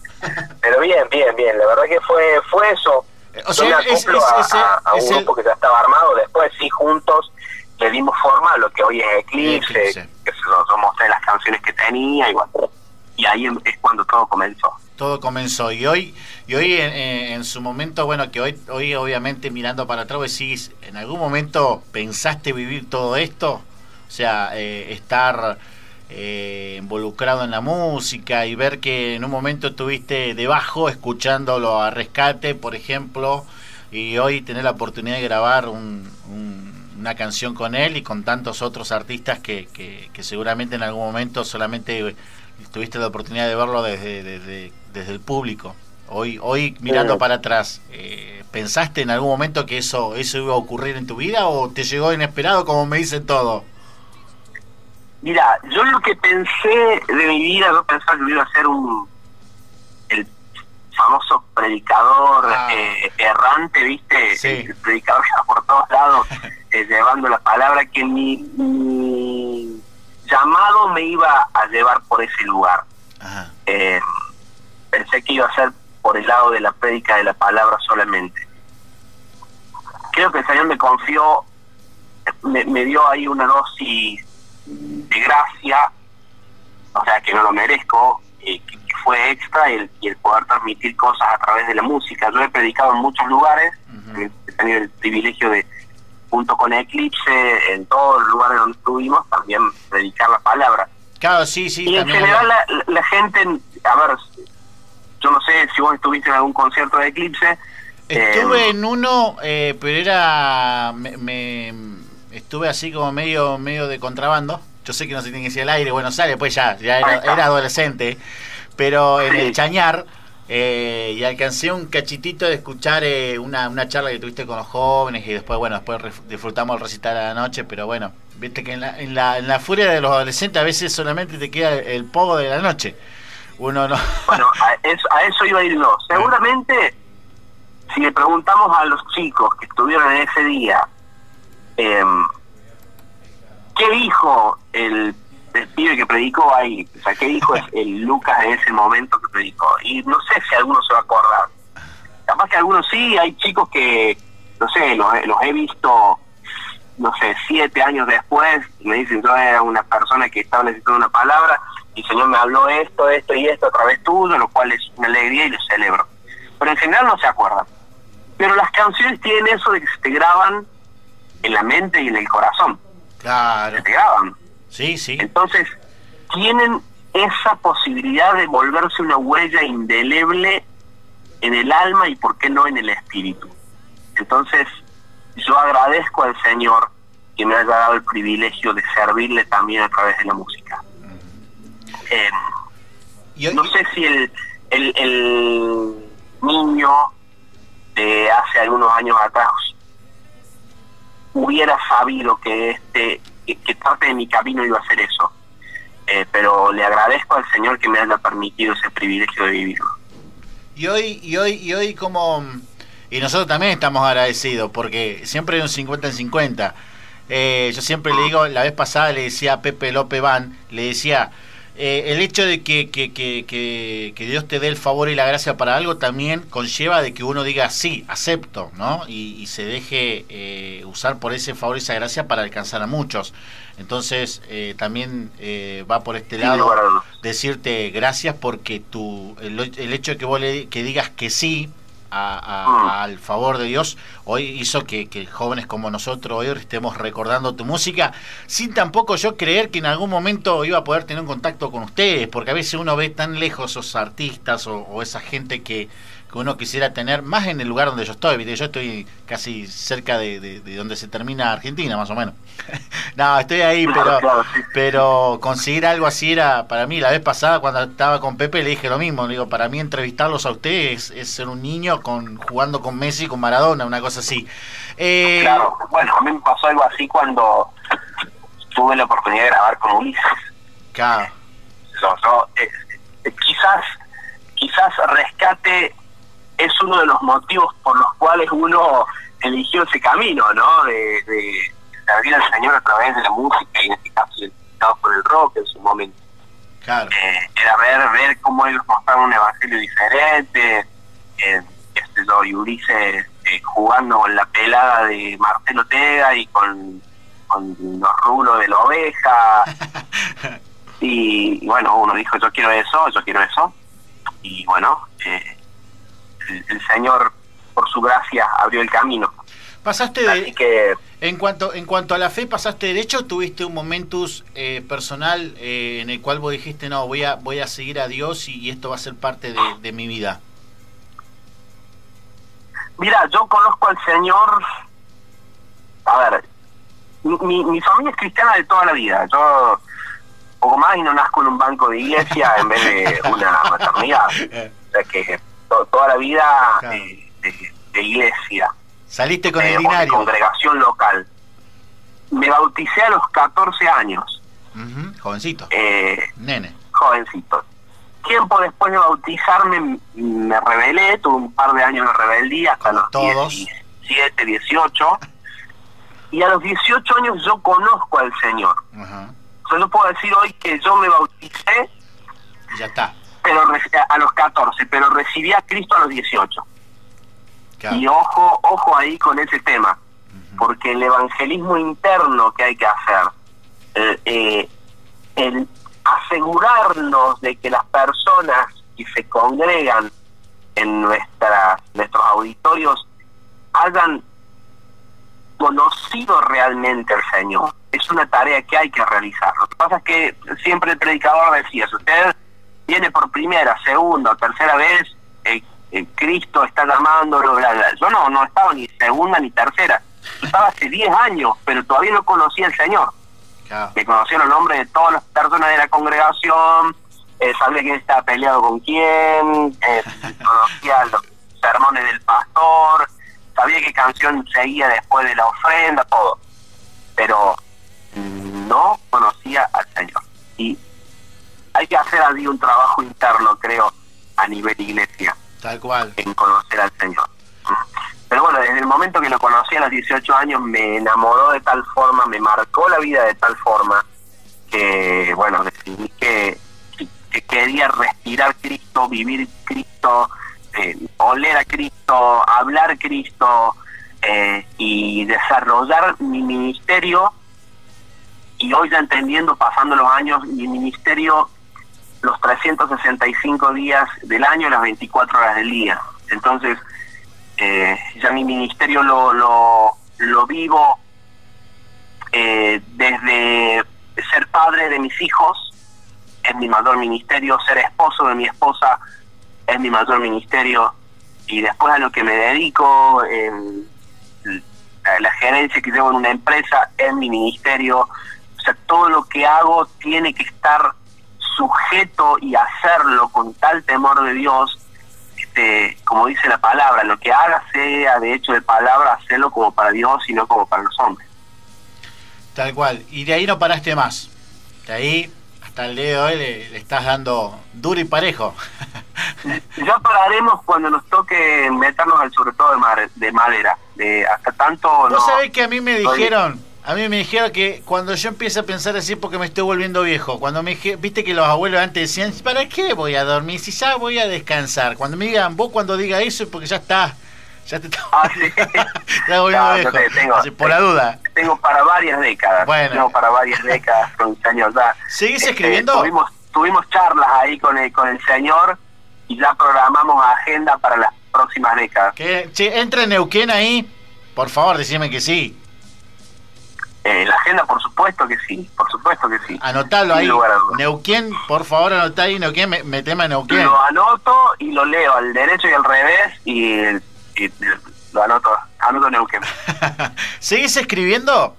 [0.60, 1.56] Pero bien, bien, bien.
[1.58, 3.04] La verdad que fue fue eso.
[3.46, 6.14] O sea, es, a, un grupo que ya estaba armado.
[6.16, 7.32] Después sí, juntos
[7.78, 11.72] le dimos forma a lo que hoy es Eclipse, que se mostré las canciones que
[11.72, 12.34] tenía y
[13.16, 14.72] y ahí em, es cuando todo comenzó.
[14.96, 16.14] Todo comenzó y hoy
[16.46, 20.96] y hoy en, su momento, bueno, que hoy hoy obviamente mirando para atrás decís, ¿en
[20.96, 23.54] algún momento pensaste vivir todo esto?
[23.54, 25.58] O sea, eh, estar
[26.10, 31.90] eh, involucrado en la música y ver que en un momento estuviste debajo escuchándolo a
[31.90, 33.44] Rescate, por ejemplo,
[33.92, 38.90] y hoy tener la oportunidad de grabar una canción con él y con tantos otros
[38.90, 42.16] artistas que, que, seguramente en algún momento solamente
[42.72, 45.76] tuviste la oportunidad de verlo desde, desde, el público.
[46.08, 50.56] Hoy, hoy mirando para atrás, eh, ¿pensaste en algún momento que eso, eso iba a
[50.56, 53.64] ocurrir en tu vida o te llegó inesperado como me dicen todo?
[55.20, 59.08] Mira, yo lo que pensé de mi vida, yo pensaba que iba a ser un
[60.10, 60.26] el
[60.96, 62.68] famoso predicador ah.
[62.72, 64.60] eh, errante, ¿viste?
[64.60, 66.26] El predicador que está por todos lados
[66.70, 69.82] eh, llevando la palabra, que mi,
[70.24, 72.84] llamado me iba a llevar por ese lugar.
[73.66, 74.00] Eh,
[74.90, 78.46] pensé que iba a ser por el lado de la prédica de la palabra solamente.
[80.12, 81.44] Creo que el Señor me confió,
[82.42, 84.27] me, me dio ahí una dosis
[84.68, 85.90] de gracia,
[86.92, 90.94] o sea, que no lo merezco, eh, que, fue extra el, y el poder transmitir
[90.96, 92.30] cosas a través de la música.
[92.32, 93.72] Yo he predicado en muchos lugares,
[94.16, 95.64] he tenido el privilegio de,
[96.28, 100.88] junto con Eclipse, en todos los lugares donde estuvimos, también predicar la palabra.
[101.20, 101.88] Claro, sí, sí.
[101.88, 102.48] Y en general
[102.86, 103.40] la, gente,
[103.84, 104.16] a ver,
[105.20, 107.58] yo no sé si vos estuviste en algún concierto de Eclipse.
[108.08, 110.92] Estuve eh, en uno, eh, pero era...
[110.92, 111.72] me
[112.32, 114.60] estuve así como medio medio de contrabando.
[114.84, 116.98] Yo sé que no se tiene que decir el aire, bueno, sale, pues ya, ya
[117.00, 118.16] era, adolescente.
[118.76, 120.06] Pero en el Chañar,
[120.48, 124.66] eh, y alcancé un cachitito de escuchar eh, una, una charla que tuviste con los
[124.66, 128.72] jóvenes y después, bueno, después disfrutamos el recital a la noche, pero bueno, viste que
[128.72, 131.74] en la, en la, en la furia de los adolescentes a veces solamente te queda
[131.74, 132.96] el pogo de la noche.
[133.58, 133.96] Uno no.
[134.26, 135.96] Bueno, a eso, a eso iba a ir yo.
[136.08, 136.94] Seguramente,
[137.94, 140.88] si le preguntamos a los chicos que estuvieron en ese día,
[141.78, 142.04] eh,
[143.76, 145.14] ¿qué dijo el,
[145.54, 146.86] el, pibe que predicó ahí?
[146.98, 149.66] O sea, ¿qué dijo el Lucas en ese momento que predicó?
[149.82, 151.46] Y no sé si alguno se va a acordar.
[152.26, 154.18] Capaz que algunos sí, hay chicos que,
[154.60, 155.08] no sé, los,
[155.42, 156.18] he visto,
[156.98, 161.08] no sé, siete años después, me dicen, yo era una persona que estaba necesitando una
[161.08, 161.60] palabra,
[161.94, 164.80] y el Señor me habló esto, esto y esto a través tuyo, lo cual es
[164.96, 166.06] una alegría y lo celebro.
[166.58, 167.64] Pero en general no se acuerdan.
[168.36, 170.66] Pero las canciones tienen eso de que se te graban
[171.42, 172.78] en la mente y en el corazón.
[173.18, 173.76] Claro.
[173.76, 174.34] Se pegaban.
[174.68, 175.16] Sí, sí.
[175.20, 175.66] Entonces,
[176.32, 176.80] tienen
[177.12, 180.64] esa posibilidad de volverse una huella indeleble
[181.40, 183.48] en el alma y por qué no en el espíritu.
[184.16, 184.66] Entonces,
[185.36, 186.90] yo agradezco al Señor
[187.36, 190.82] que me haya dado el privilegio de servirle también a través de la música.
[192.10, 192.30] Eh,
[193.52, 194.32] no sé si el,
[194.70, 195.94] el, el
[196.42, 196.90] niño
[197.94, 199.48] de hace algunos años atrás
[201.44, 205.32] hubiera sabido que este que, parte de mi camino iba a ser eso.
[206.06, 209.86] Eh, pero le agradezco al Señor que me haya permitido ese privilegio de vivirlo.
[210.74, 212.44] Y hoy, y hoy, y hoy como
[213.10, 216.74] y nosotros también estamos agradecidos porque siempre hay un 50 en 50.
[217.30, 220.82] Eh, yo siempre le digo, la vez pasada le decía a Pepe López Van, le
[220.82, 221.30] decía,
[221.80, 225.26] eh, el hecho de que, que, que, que, Dios te dé el favor y la
[225.26, 229.02] gracia para algo también conlleva de que uno diga sí, acepto, ¿no?
[229.06, 233.32] Y, se deje eh, usar por ese favor y esa gracia para alcanzar a muchos.
[233.78, 235.30] Entonces eh, también
[235.88, 236.68] va por este lado
[237.22, 241.70] decirte gracias porque tu, el, el hecho de que vos le, que digas que sí
[242.10, 243.02] Ah.
[243.02, 248.12] al favor de Dios, hoy hizo que, jóvenes como nosotros hoy estemos recordando tu música,
[248.46, 251.82] sin tampoco yo creer que en algún momento iba a poder tener un contacto con
[251.82, 255.88] ustedes, porque a veces uno ve tan lejos esos artistas o esa gente que,
[256.30, 258.44] que uno quisiera tener más en el lugar donde yo estoy.
[258.54, 262.34] Yo estoy casi cerca de, donde se termina Argentina, más o menos.
[263.16, 264.18] no, estoy ahí, pero,
[264.74, 267.00] pero conseguir algo así era para mí.
[267.00, 269.26] La vez pasada, cuando estaba con Pepe, le dije lo mismo.
[269.26, 273.26] Le digo, para mí entrevistarlos a ustedes es, ser un niño con jugando con Messi,
[273.26, 274.46] con Maradona, una cosa así.
[274.98, 277.70] Eh, claro, bueno, a mí me pasó algo así cuando
[278.74, 280.22] tuve la oportunidad de grabar con Ulises.
[280.92, 281.24] Claro.
[282.56, 282.68] Eh,
[283.24, 283.84] eh, quizás,
[284.54, 285.94] quizás rescate
[286.58, 289.06] es uno de los motivos por los cuales uno
[289.40, 290.84] eligió ese camino, ¿no?
[290.84, 291.72] De, de
[292.06, 295.24] servir al Señor a través de la música y en este caso identificado por el
[295.24, 296.18] rock en su momento.
[296.84, 297.10] Claro.
[297.10, 300.86] Eh, era ver, ver cómo ellos mostraban un evangelio diferente,
[301.38, 301.62] eh,
[301.94, 307.02] este, yo, y Ulises eh, jugando con la pelada de Marcelo Tega y con,
[307.46, 309.64] con los rulos de la oveja.
[311.00, 313.72] Y, bueno, uno dijo, yo quiero eso, yo quiero eso.
[314.42, 315.57] Y bueno, eh,
[316.48, 317.32] el, Señor,
[317.74, 319.32] por su gracia, abrió el camino.
[319.82, 320.54] Pasaste de...
[320.54, 325.54] que, en cuanto, en cuanto a la fe, ¿pasaste derecho tuviste un momentus eh, personal
[325.58, 328.70] eh, en el cual vos dijiste, no, voy a, voy a seguir a Dios y,
[328.70, 330.40] esto va a ser parte de, mi vida?
[332.98, 334.62] Mira, yo conozco al Señor,
[336.04, 336.44] a ver,
[337.22, 339.80] mi, mi familia es cristiana de toda la vida, yo
[340.60, 344.26] poco más y no nazco en un banco de iglesia en vez de una maternidad.
[344.26, 346.44] O sea que toda la vida
[346.82, 348.72] de, iglesia.
[349.06, 350.14] Saliste con el binario.
[350.14, 351.26] congregación local.
[352.30, 354.42] Me bauticé a los 14 años.
[355.20, 355.66] Jovencito.
[355.70, 356.74] Eh, Nene.
[356.92, 357.64] Jovencito.
[358.26, 363.10] Tiempo después de bautizarme me rebelé, tuve un par de años de rebeldía hasta los
[363.10, 363.54] todos.
[364.02, 365.18] 17, 18.
[366.30, 368.76] Y a los 18 años yo conozco al Señor.
[368.96, 369.30] Ajá
[369.76, 371.90] yo puedo decir hoy que yo me bauticé.
[372.78, 373.14] Ya está.
[373.48, 373.62] Pero
[374.10, 376.66] a los 14, pero recibí a Cristo a los 18.
[377.92, 379.98] Y ojo, ojo ahí con ese tema,
[380.58, 383.32] porque el evangelismo interno que hay que hacer,
[383.94, 384.68] eh, eh,
[385.36, 385.66] el
[386.04, 388.66] asegurarnos de que las personas
[388.98, 390.12] que se congregan
[390.74, 393.08] en nuestras, nuestros auditorios
[393.72, 394.22] hayan
[395.56, 397.74] conocido realmente al Señor.
[397.92, 399.54] Es una tarea que hay que realizar.
[399.58, 402.36] Lo que pasa es que siempre el predicador decía, si usted
[402.88, 407.94] viene por primera, segunda o tercera vez, eh, eh, Cristo está llamándolo, bla, bla.
[408.00, 410.02] Yo no, no estaba ni segunda ni tercera.
[410.42, 413.12] estaba hace 10 años, pero todavía no conocía al Señor.
[413.94, 416.96] Me conocía los nombres de todas las personas de la congregación,
[417.38, 419.44] eh, sabía quién estaba peleado con quién,
[420.42, 421.22] conocía los
[421.60, 423.06] sermones del pastor,
[423.54, 426.38] sabía qué canción seguía después de la ofrenda, todo,
[427.14, 427.54] pero
[428.14, 430.22] no conocía al Señor.
[430.56, 430.78] Y
[431.78, 433.92] hay que hacer allí un trabajo interno, creo,
[434.36, 435.36] a nivel iglesia.
[435.62, 436.12] Tal cual.
[436.16, 437.28] En conocer al Señor.
[438.28, 441.60] Pero bueno, desde el momento que lo conocí a los 18 años me enamoró de
[441.60, 444.04] tal forma, me marcó la vida de tal forma
[444.70, 446.58] que, bueno, decidí que,
[447.30, 450.28] que quería respirar Cristo, vivir Cristo,
[450.74, 453.76] eh, oler a Cristo, hablar Cristo
[454.22, 457.32] eh, y desarrollar mi ministerio.
[458.58, 461.48] Y hoy ya entendiendo, pasando los años, mi ministerio
[462.22, 466.00] los 365 días del año, las 24 horas del día.
[466.30, 466.78] Entonces,
[467.56, 470.98] eh, ya mi ministerio lo, lo, lo vivo
[472.30, 473.82] desde
[474.30, 475.72] ser padre de mis hijos,
[476.42, 478.98] es mi mayor ministerio, ser esposo de mi esposa,
[479.66, 480.92] es mi mayor ministerio
[481.46, 483.88] y después a lo que me dedico, en
[485.20, 489.46] la gerencia que llevo en una empresa es mi ministerio, o sea, todo lo que
[489.46, 490.92] hago tiene que estar
[491.58, 494.78] sujeto y hacerlo con tal temor de Dios,
[495.36, 499.72] este, como dice la palabra, lo que haga sea de hecho de palabra, hacerlo como
[499.72, 501.28] para Dios y no como para los hombres.
[502.54, 504.30] Tal cual, y de ahí no paraste más,
[504.86, 508.54] de ahí hasta el día de hoy le estás dando duro y parejo.
[509.76, 512.72] Ya pararemos cuando nos toque meternos al sobre todo
[513.16, 513.78] de, madera.
[513.94, 514.88] De hasta tanto.
[514.88, 516.60] Vos no, sabés que a mí me dijeron.
[516.88, 520.00] A mí me dijeron que cuando yo empiezo a pensar así porque me estoy volviendo
[520.04, 523.72] viejo, cuando me viste que los abuelos antes decían, ¿para qué voy a dormir si
[523.72, 524.96] ya voy a descansar?
[524.96, 527.14] Cuando me digan, vos cuando diga eso es porque ya está,
[527.66, 528.40] ya te ah, sí.
[530.14, 531.18] tengo, por la duda.
[531.34, 532.64] Tengo para varias décadas.
[532.64, 532.90] Bueno.
[532.90, 534.96] Tengo para varias décadas con el señor ya.
[535.08, 535.92] ¿Seguís este, escribiendo?
[535.92, 538.78] Tuvimos, tuvimos charlas ahí con el, con el señor
[539.26, 542.14] y ya programamos agenda para las próximas décadas.
[542.14, 543.86] Que, che, entra Neuquén ahí,
[544.34, 545.57] por favor, decime que sí.
[547.08, 549.58] Eh, la agenda, por supuesto que sí, por supuesto que sí.
[549.62, 550.30] Anotalo ahí.
[550.76, 553.64] Neuquén, por favor, anotá ahí Neuquén, me, me tema Neuquén.
[553.64, 556.82] Lo anoto y lo leo al derecho y al revés y,
[558.12, 559.40] lo anoto, anoto Neuquén.
[560.38, 561.56] ¿Seguís escribiendo?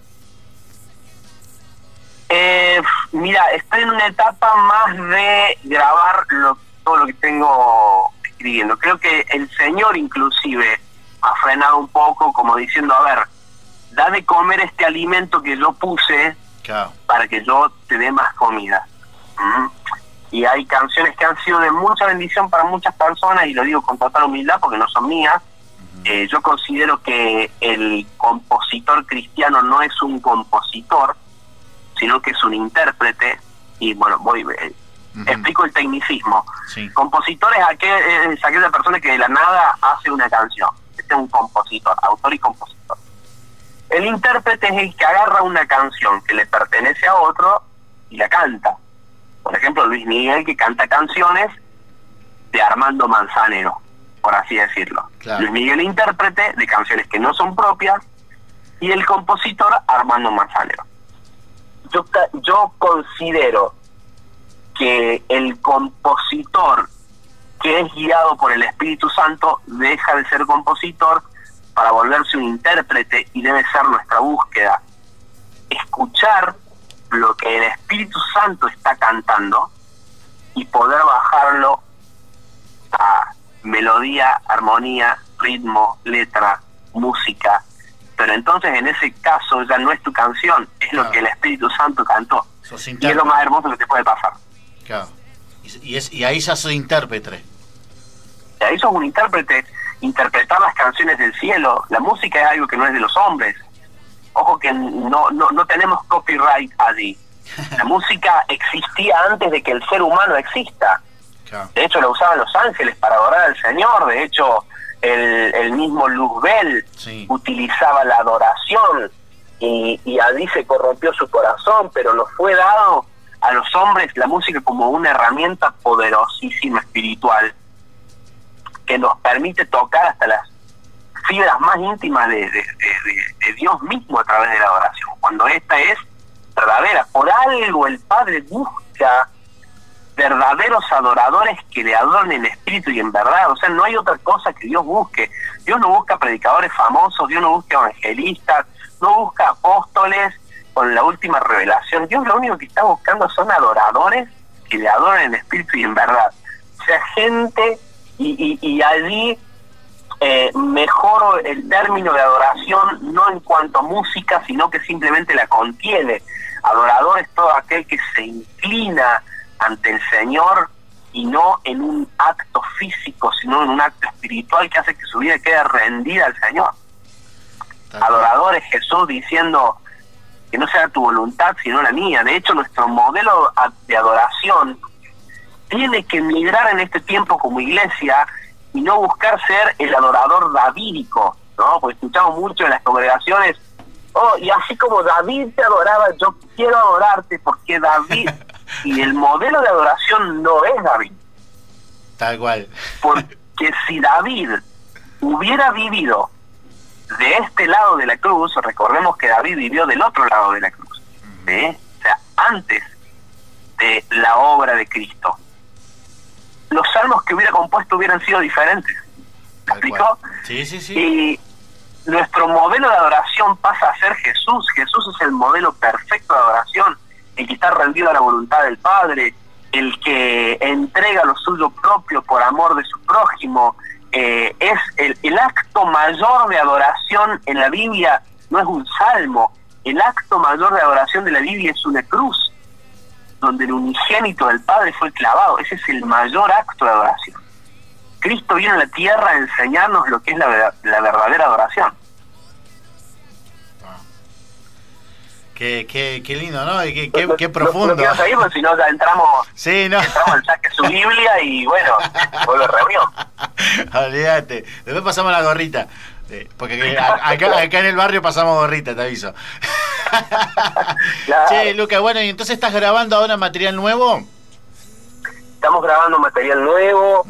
[2.30, 2.80] Eh,
[3.12, 6.58] mira, estoy en una etapa más de grabar lo
[6.98, 8.78] lo que tengo escribiendo.
[8.78, 10.80] Creo que el Señor inclusive
[11.22, 13.28] ha frenado un poco como diciendo, a ver,
[13.92, 16.36] da de comer este alimento que yo puse
[17.06, 18.86] para que yo te dé más comida.
[19.38, 19.68] ¿Mm?
[20.32, 23.82] Y hay canciones que han sido de mucha bendición para muchas personas y lo digo
[23.82, 25.42] con total humildad porque no son mías.
[26.06, 31.18] Eh, yo considero que el compositor cristiano no es un compositor,
[31.98, 33.40] sino que es un intérprete.
[33.80, 34.74] Y bueno, voy, eh,
[35.26, 36.46] Explico el tecnicismo.
[36.94, 40.70] Compositor es, aquel, es aquella persona que de la nada hace una canción.
[40.98, 42.98] Este es un compositor, autor y compositor.
[43.90, 47.64] El intérprete es el que agarra una canción que le pertenece a otro
[48.10, 48.78] y la canta.
[49.44, 51.50] por ejemplo, Luis Miguel que canta canciones
[52.52, 53.78] de Armando Manzanero,
[54.22, 55.10] por así decirlo.
[55.40, 58.00] Luis Miguel intérprete de canciones que no son propias
[58.80, 60.84] y el compositor Armando Manzanero.
[61.92, 62.06] Yo,
[62.44, 63.74] yo considero
[64.78, 66.88] que el compositor
[67.62, 71.24] que es guiado por el Espíritu Santo deja de ser compositor
[71.80, 74.82] para volverse un intérprete y debe ser nuestra búsqueda.
[75.70, 76.54] Escuchar
[77.12, 79.72] lo que el Espíritu Santo está cantando
[80.56, 81.82] y poder bajarlo
[82.92, 83.32] a
[83.64, 86.62] melodía, armonía, ritmo, letra,
[86.92, 87.64] música.
[88.18, 91.70] Pero entonces en ese caso ya no es tu canción, es lo que el Espíritu
[91.70, 92.46] Santo cantó.
[93.00, 94.34] Y es lo más hermoso que te puede pasar.
[94.86, 95.08] Claro.
[95.64, 97.42] Y, es, y ahí ya soy intérprete.
[98.60, 99.66] Y ahí sos un intérprete,
[100.02, 101.84] interpretar las canciones del cielo.
[101.90, 103.56] La música es algo que no es de los hombres.
[104.34, 107.18] Ojo que no, no, no tenemos copyright allí.
[107.78, 111.02] La música existía antes de que el ser humano exista.
[111.74, 114.06] De hecho, la usaban los ángeles para adorar al Señor.
[114.08, 114.66] De hecho,
[115.02, 116.86] el, el mismo Luzbel
[117.28, 119.12] utilizaba la adoración
[119.60, 123.06] y, y allí se corrompió su corazón, pero nos fue dado
[123.42, 127.54] a los hombres la música como una herramienta poderosísima espiritual
[128.90, 130.42] que nos permite tocar hasta las
[131.28, 132.50] fibras más íntimas de,
[133.56, 135.10] Dios mismo a través de la adoración.
[135.20, 136.00] Cuando esta es
[136.56, 139.30] verdadera, por algo el Padre busca
[140.16, 143.52] verdaderos adoradores que le adoren en espíritu y en verdad.
[143.52, 145.30] O sea, no hay otra cosa que Dios busque.
[145.66, 148.66] Dios no busca predicadores famosos, Dios no busca evangelistas,
[149.02, 150.34] no busca apóstoles
[150.74, 152.08] con la última revelación.
[152.08, 154.28] Dios lo único que está buscando son adoradores
[154.68, 156.32] que le adoren en espíritu y en verdad.
[156.80, 157.80] O sea, gente
[158.20, 159.38] y, y, allí
[160.20, 165.48] eh, mejoro el término de adoración no en cuanto a música, sino que simplemente la
[165.48, 166.22] contiene.
[166.64, 169.24] Adorador es todo aquel que se inclina
[169.60, 170.70] ante el Señor
[171.14, 175.20] y no en un acto físico, sino en un acto espiritual que hace que su
[175.20, 176.72] vida quede rendida al Señor.
[177.94, 179.78] Adorador es Jesús diciendo
[180.52, 182.24] que no sea tu voluntad sino la mía.
[182.24, 183.54] De hecho, nuestro modelo
[183.88, 184.78] de adoración
[185.70, 188.28] tiene que migrar en este tiempo como iglesia
[188.74, 191.80] y no buscar ser el adorador davídico, ¿no?
[191.80, 193.58] Porque escuchamos mucho en las congregaciones,
[194.14, 198.30] oh, y así como David te adoraba, yo quiero adorarte porque David
[198.84, 201.14] y el modelo de adoración no es David.
[202.18, 202.68] Tal cual.
[203.02, 204.50] Porque si David
[205.22, 206.30] hubiera vivido
[207.18, 210.72] de este lado de la cruz, recordemos que David vivió del otro lado de la
[210.72, 211.02] cruz,
[211.48, 211.78] ¿eh?
[211.98, 212.84] o sea, antes
[213.80, 215.38] de la obra de Cristo.
[216.70, 218.96] Los salmos que hubiera compuesto hubieran sido diferentes.
[219.66, 220.20] ¿Me explico?
[220.44, 220.94] Sí, sí, sí.
[220.98, 221.40] Y
[222.10, 224.68] nuestro modelo de adoración pasa a ser Jesús.
[224.76, 226.98] Jesús es el modelo perfecto de adoración
[227.40, 229.34] el que está rendido a la voluntad del Padre,
[229.72, 233.76] el que entrega lo suyo propio por amor de su prójimo,
[234.12, 239.54] eh, es el, el acto mayor de adoración en la Biblia, no es un salmo,
[239.86, 242.52] el acto mayor de adoración de la Biblia es una cruz,
[243.40, 247.42] donde el unigénito del Padre fue clavado, ese es el mayor acto de adoración.
[248.20, 251.94] Cristo vino a la tierra a enseñarnos lo que es la, la verdadera adoración.
[255.60, 256.80] Qué, qué, qué lindo, ¿no?
[256.84, 257.94] Qué, qué, qué profundo.
[257.94, 260.02] No, no si no ya entramos, sí, no.
[260.02, 261.98] entramos al saque su Biblia y bueno,
[262.46, 263.04] vuelve reunión.
[263.94, 264.64] Olvídate.
[264.86, 265.88] Después pasamos la gorrita.
[266.58, 269.34] Porque acá, acá, en el barrio pasamos gorrita, te aviso.
[271.26, 271.46] Claro.
[271.50, 274.24] Che, Luca, bueno, ¿y entonces estás grabando ahora material nuevo?
[275.54, 277.24] Estamos grabando material nuevo.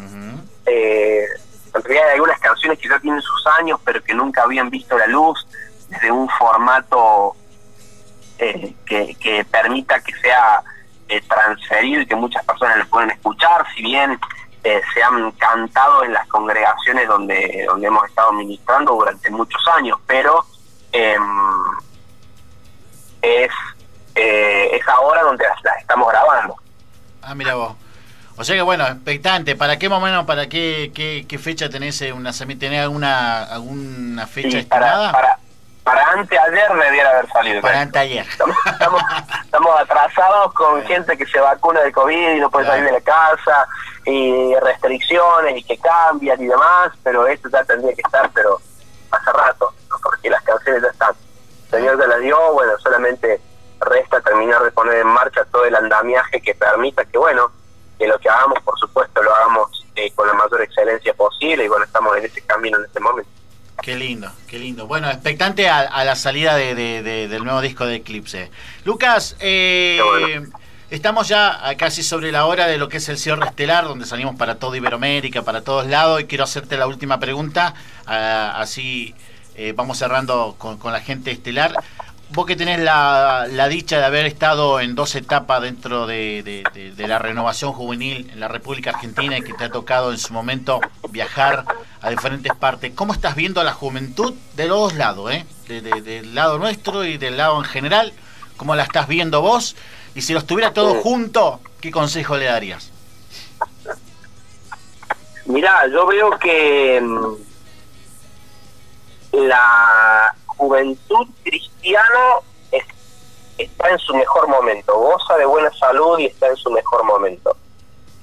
[0.65, 1.25] eh,
[1.73, 4.97] en realidad hay algunas canciones que ya tienen sus años, pero que nunca habían visto
[4.97, 5.45] la luz
[5.89, 7.35] desde un formato
[8.37, 10.63] eh, que, permita que sea
[11.09, 14.17] eh, transferido y que muchas personas lo pueden escuchar, si bien
[14.77, 19.97] eh, se han cantado en las congregaciones donde, donde hemos estado ministrando durante muchos años,
[20.05, 20.45] pero
[20.91, 21.21] em,
[23.21, 23.51] es,
[24.15, 26.55] es ahora donde las, estamos grabando.
[27.21, 27.75] Ah, mira vos.
[28.39, 29.57] O sea que bueno, expectante.
[29.57, 35.11] ¿Para qué momento, para qué, qué, fecha tenés una, tenés alguna, alguna fecha estimada?
[35.11, 35.37] para,
[35.83, 37.61] para anteayer debiera haber salido.
[37.61, 38.25] Para anteayer.
[38.25, 38.55] Estamos,
[39.43, 43.01] estamos, atrasados con gente que se vacuna de COVID y no puede salir de la
[43.01, 43.67] casa,
[44.09, 48.59] y restricciones y que cambian y demás, pero esto ya tendría que estar, pero
[49.11, 51.15] hace rato, porque las canciones ya están.
[51.71, 53.39] El Señor ya las dio, bueno, solamente
[53.79, 57.51] resta terminar de poner en marcha todo el andamiaje que permita que, bueno,
[57.97, 61.67] que lo que hagamos, por supuesto, lo hagamos eh, con la mayor excelencia posible y
[61.67, 63.29] bueno, estamos en ese camino en este momento.
[63.81, 64.87] Qué lindo, qué lindo.
[64.87, 68.51] Bueno, expectante a, la salida de, del nuevo disco de Eclipse.
[68.83, 69.99] Lucas, eh,
[70.89, 74.35] Estamos ya casi sobre la hora de lo que es el cierre estelar, donde salimos
[74.35, 77.75] para todo Iberoamérica, para todos lados, y quiero hacerte la última pregunta,
[78.07, 79.13] ah, así
[79.53, 81.75] eh, vamos cerrando con, la gente estelar.
[82.31, 86.63] Vos que tenés la, dicha de haber estado en dos etapas dentro de,
[86.97, 90.81] la renovación juvenil en la República Argentina y que te ha tocado en su momento
[91.11, 91.65] viajar
[92.01, 95.45] a diferentes partes, ¿cómo estás viendo a la juventud de los dos lados, eh?
[95.67, 98.11] del lado nuestro y del lado en general?
[98.59, 99.77] ¿Cómo la estás viendo vos?
[100.15, 102.91] Y si los tuviera todos juntos, ¿qué consejo le darías?
[105.45, 107.35] Mirá, yo veo que mm,
[109.31, 112.19] la juventud cristiana
[113.57, 117.55] está en su mejor momento, goza de buena salud y está en su mejor momento.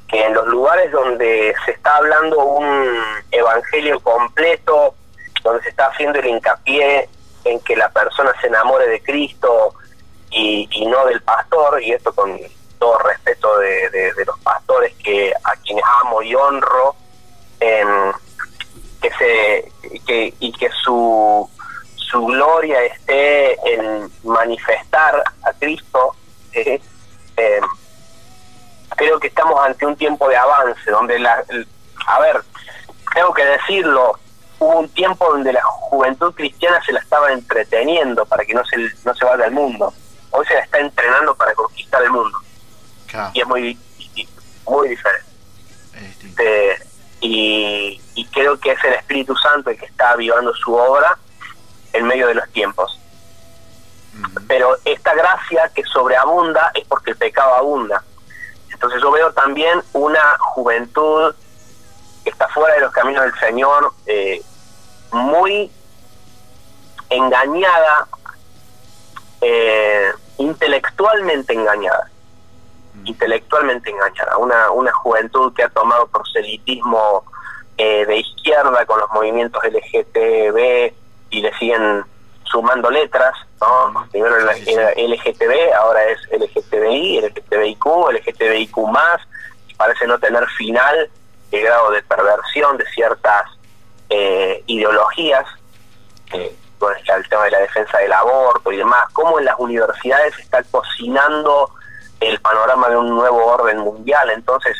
[0.06, 4.94] Que en los lugares donde se está hablando un evangelio completo,
[5.42, 7.08] donde se está haciendo el hincapié
[7.44, 9.72] en que la persona se enamore de Cristo,
[10.30, 12.38] y, no del pastor, y esto con
[12.78, 16.94] todo respeto de, los pastores que a quienes amo y honro,
[17.58, 19.72] que se
[20.04, 21.48] que, y que su
[21.96, 26.14] su gloria esté en manifestar a Cristo,
[26.52, 26.80] eh,
[27.36, 27.60] eh,
[28.96, 31.44] creo que estamos ante un tiempo de avance, donde la,
[32.06, 32.42] a ver,
[33.14, 34.18] tengo que decirlo,
[34.58, 38.76] hubo un tiempo donde la juventud cristiana se la estaba entreteniendo para que no se,
[39.04, 39.92] no se vaya al mundo
[40.36, 42.38] hoy se está entrenando para conquistar el mundo.
[43.32, 43.78] Y es muy
[44.66, 45.26] muy diferente.
[46.38, 46.78] Eh,
[47.20, 51.16] y, creo que es el Espíritu Santo el que está avivando su obra
[51.94, 53.00] en medio de los tiempos.
[54.46, 58.04] Pero esta gracia que sobreabunda es porque el pecado abunda.
[58.70, 61.34] Entonces yo veo también una juventud
[62.24, 64.42] que está fuera de los caminos del Señor, eh,
[65.12, 65.70] muy
[67.08, 68.08] engañada
[69.40, 72.10] eh, intelectualmente engañada,
[72.94, 73.06] mm.
[73.06, 77.24] intelectualmente engañada, una, una juventud que ha tomado proselitismo
[77.78, 80.92] eh, de izquierda con los movimientos LGTB
[81.30, 82.04] y le siguen
[82.44, 83.90] sumando letras, ¿no?
[83.90, 84.08] Mm.
[84.10, 84.52] Primero era
[84.92, 88.76] LGTB, ahora es LGTBI, LGTBIQ, LGTBIQ+,
[89.76, 91.10] parece no tener final
[91.52, 93.44] el grado de perversión de ciertas
[94.08, 95.46] eh, ideologías
[96.78, 100.42] con el tema de la defensa del aborto y demás, cómo en las universidades se
[100.42, 101.70] está cocinando
[102.20, 104.30] el panorama de un nuevo orden mundial.
[104.30, 104.76] Entonces,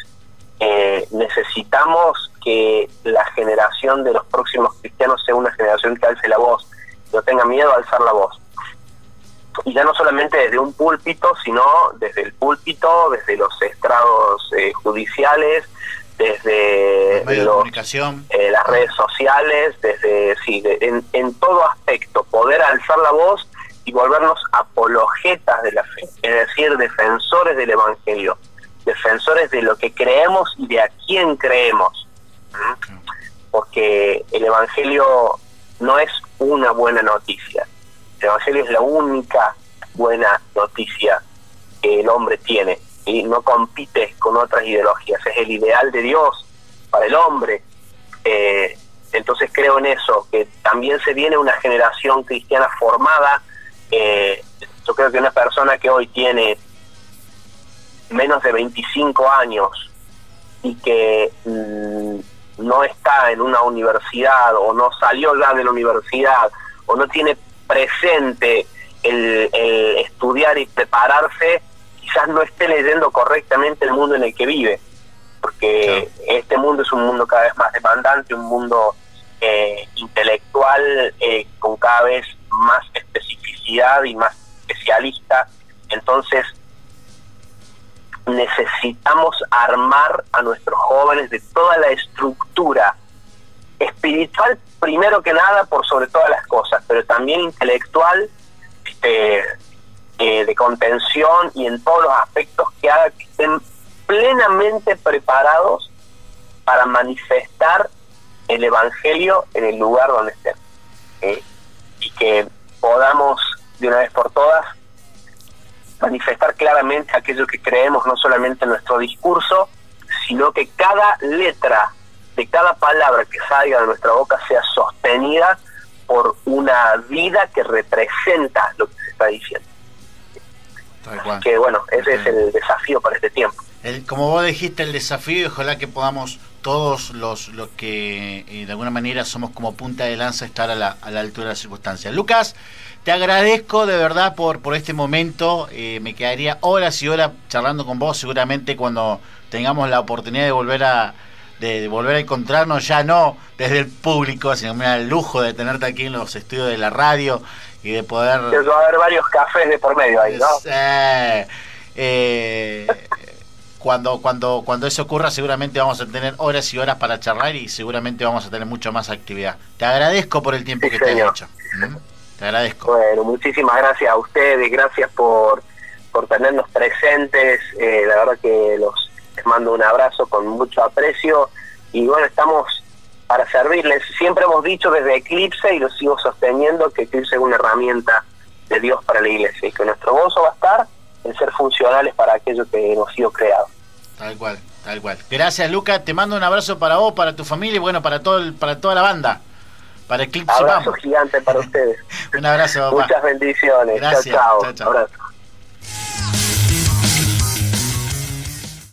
[0.61, 6.38] eh, necesitamos que la generación de los próximos cristianos sea una generación que alce la
[6.38, 6.66] voz,
[7.12, 8.40] no tenga miedo a alzar la voz.
[9.64, 11.62] Y ya no solamente desde un púlpito, sino
[11.94, 15.64] desde el púlpito, desde los estrados eh, judiciales,
[16.19, 17.19] desde
[18.31, 23.49] eh, las redes sociales, desde sí, en, en todo aspecto, poder alzar la voz
[23.85, 28.37] y volvernos apologetas de la fe, es decir, defensores del Evangelio,
[28.85, 32.09] defensores de lo que creemos y de a quién creemos.
[33.51, 35.05] Porque el Evangelio
[35.81, 37.67] no es una buena noticia,
[38.21, 39.55] el Evangelio es la única
[39.95, 41.23] buena noticia
[41.83, 46.45] que el hombre tiene y no compite con otras ideologías, es el ideal de Dios
[46.91, 47.63] para el hombre.
[48.25, 48.77] Eh,
[49.13, 53.43] entonces creo en eso, que también se viene una generación cristiana formada.
[53.93, 54.45] Eh,
[54.87, 56.59] yo creo que una persona que hoy tiene
[58.11, 59.91] menos de 25 años
[60.63, 66.51] y que mm, no está en una universidad o no salió ya de la universidad
[66.87, 67.37] o no tiene
[67.69, 68.67] presente
[69.05, 69.49] el
[69.99, 71.63] estudiar y prepararse,
[72.17, 74.81] quizás no esté leyendo correctamente el mundo en el que vive,
[75.41, 78.95] porque este mundo es un mundo cada vez más demandante, un mundo
[79.41, 85.47] eh, intelectual eh, con cada vez más especificidad y más especialista.
[85.91, 86.47] Entonces,
[88.27, 92.97] necesitamos armar a nuestros jóvenes de toda la estructura
[93.79, 98.31] espiritual, primero que nada, por sobre todas las cosas, pero también intelectual,
[98.87, 99.45] este,
[100.19, 103.61] eh, de contención y en todos los aspectos que haga que estén
[104.07, 105.91] plenamente preparados
[106.64, 107.91] para manifestar
[108.49, 110.55] el Evangelio en el lugar donde estén.
[112.01, 112.47] Y que
[112.81, 113.41] podamos
[113.79, 114.64] de una vez por todas
[116.01, 119.69] manifestar claramente aquello que creemos no solamente en nuestro discurso,
[120.27, 121.93] sino que cada letra
[122.37, 125.59] de cada palabra que salga de nuestra boca sea sostenida
[126.07, 129.76] por una vida que representa lo que se está diciendo
[131.43, 133.63] que bueno, ese es el desafío para este tiempo.
[134.07, 138.91] como vos dijiste, el desafío, ojalá que podamos todos los, los que eh, de alguna
[138.91, 142.13] manera somos como punta de lanza estar a la, a la altura de las circunstancias.
[142.13, 142.57] Lucas,
[143.07, 145.69] te agradezco de verdad por, por este momento.
[145.71, 148.19] Eh, me quedaría horas y horas charlando con vos.
[148.19, 151.15] Seguramente cuando tengamos la oportunidad de volver a,
[151.61, 155.55] de, volver a encontrarnos, ya no desde el público, sino me da el lujo de
[155.55, 157.43] tenerte aquí en los estudios de la radio
[157.87, 158.41] y de poder...
[158.41, 160.47] Va a haber varios cafés de por medio ahí, ¿no?
[161.99, 162.87] Eh,
[163.78, 167.68] cuando, cuando, cuando eso ocurra seguramente vamos a tener horas y horas para charlar y
[167.68, 169.57] seguramente vamos a tener mucho más actividad.
[169.78, 171.47] Te agradezco por el tiempo que te has hecho.
[171.78, 171.97] ¿Mm?
[172.39, 172.93] Te agradezco.
[172.93, 175.62] Bueno, muchísimas gracias a ustedes, gracias por,
[176.12, 177.61] por tenernos presentes.
[177.78, 181.51] Eh, la verdad que los les mando un abrazo con mucho aprecio
[181.93, 182.82] y bueno, estamos
[183.27, 184.03] para servirles.
[184.18, 188.24] Siempre hemos dicho desde Eclipse y lo sigo sosteniendo que Eclipse es una herramienta
[188.68, 190.87] de Dios para la iglesia y que nuestro gozo va a estar
[191.24, 193.68] en ser funcionales para aquello que hemos sido creados.
[194.18, 195.18] Tal cual, tal cual.
[195.31, 196.03] Gracias, Luca.
[196.03, 198.81] Te mando un abrazo para vos, para tu familia y bueno, para todo el, para
[198.81, 199.41] toda la banda.
[200.07, 201.99] Para Eclipse Abrazo gigante para ustedes.
[202.37, 204.01] un abrazo, Muchas bendiciones.
[204.01, 204.35] Gracias.
[204.35, 204.89] Chao, chao.
[204.89, 205.14] Abrazo.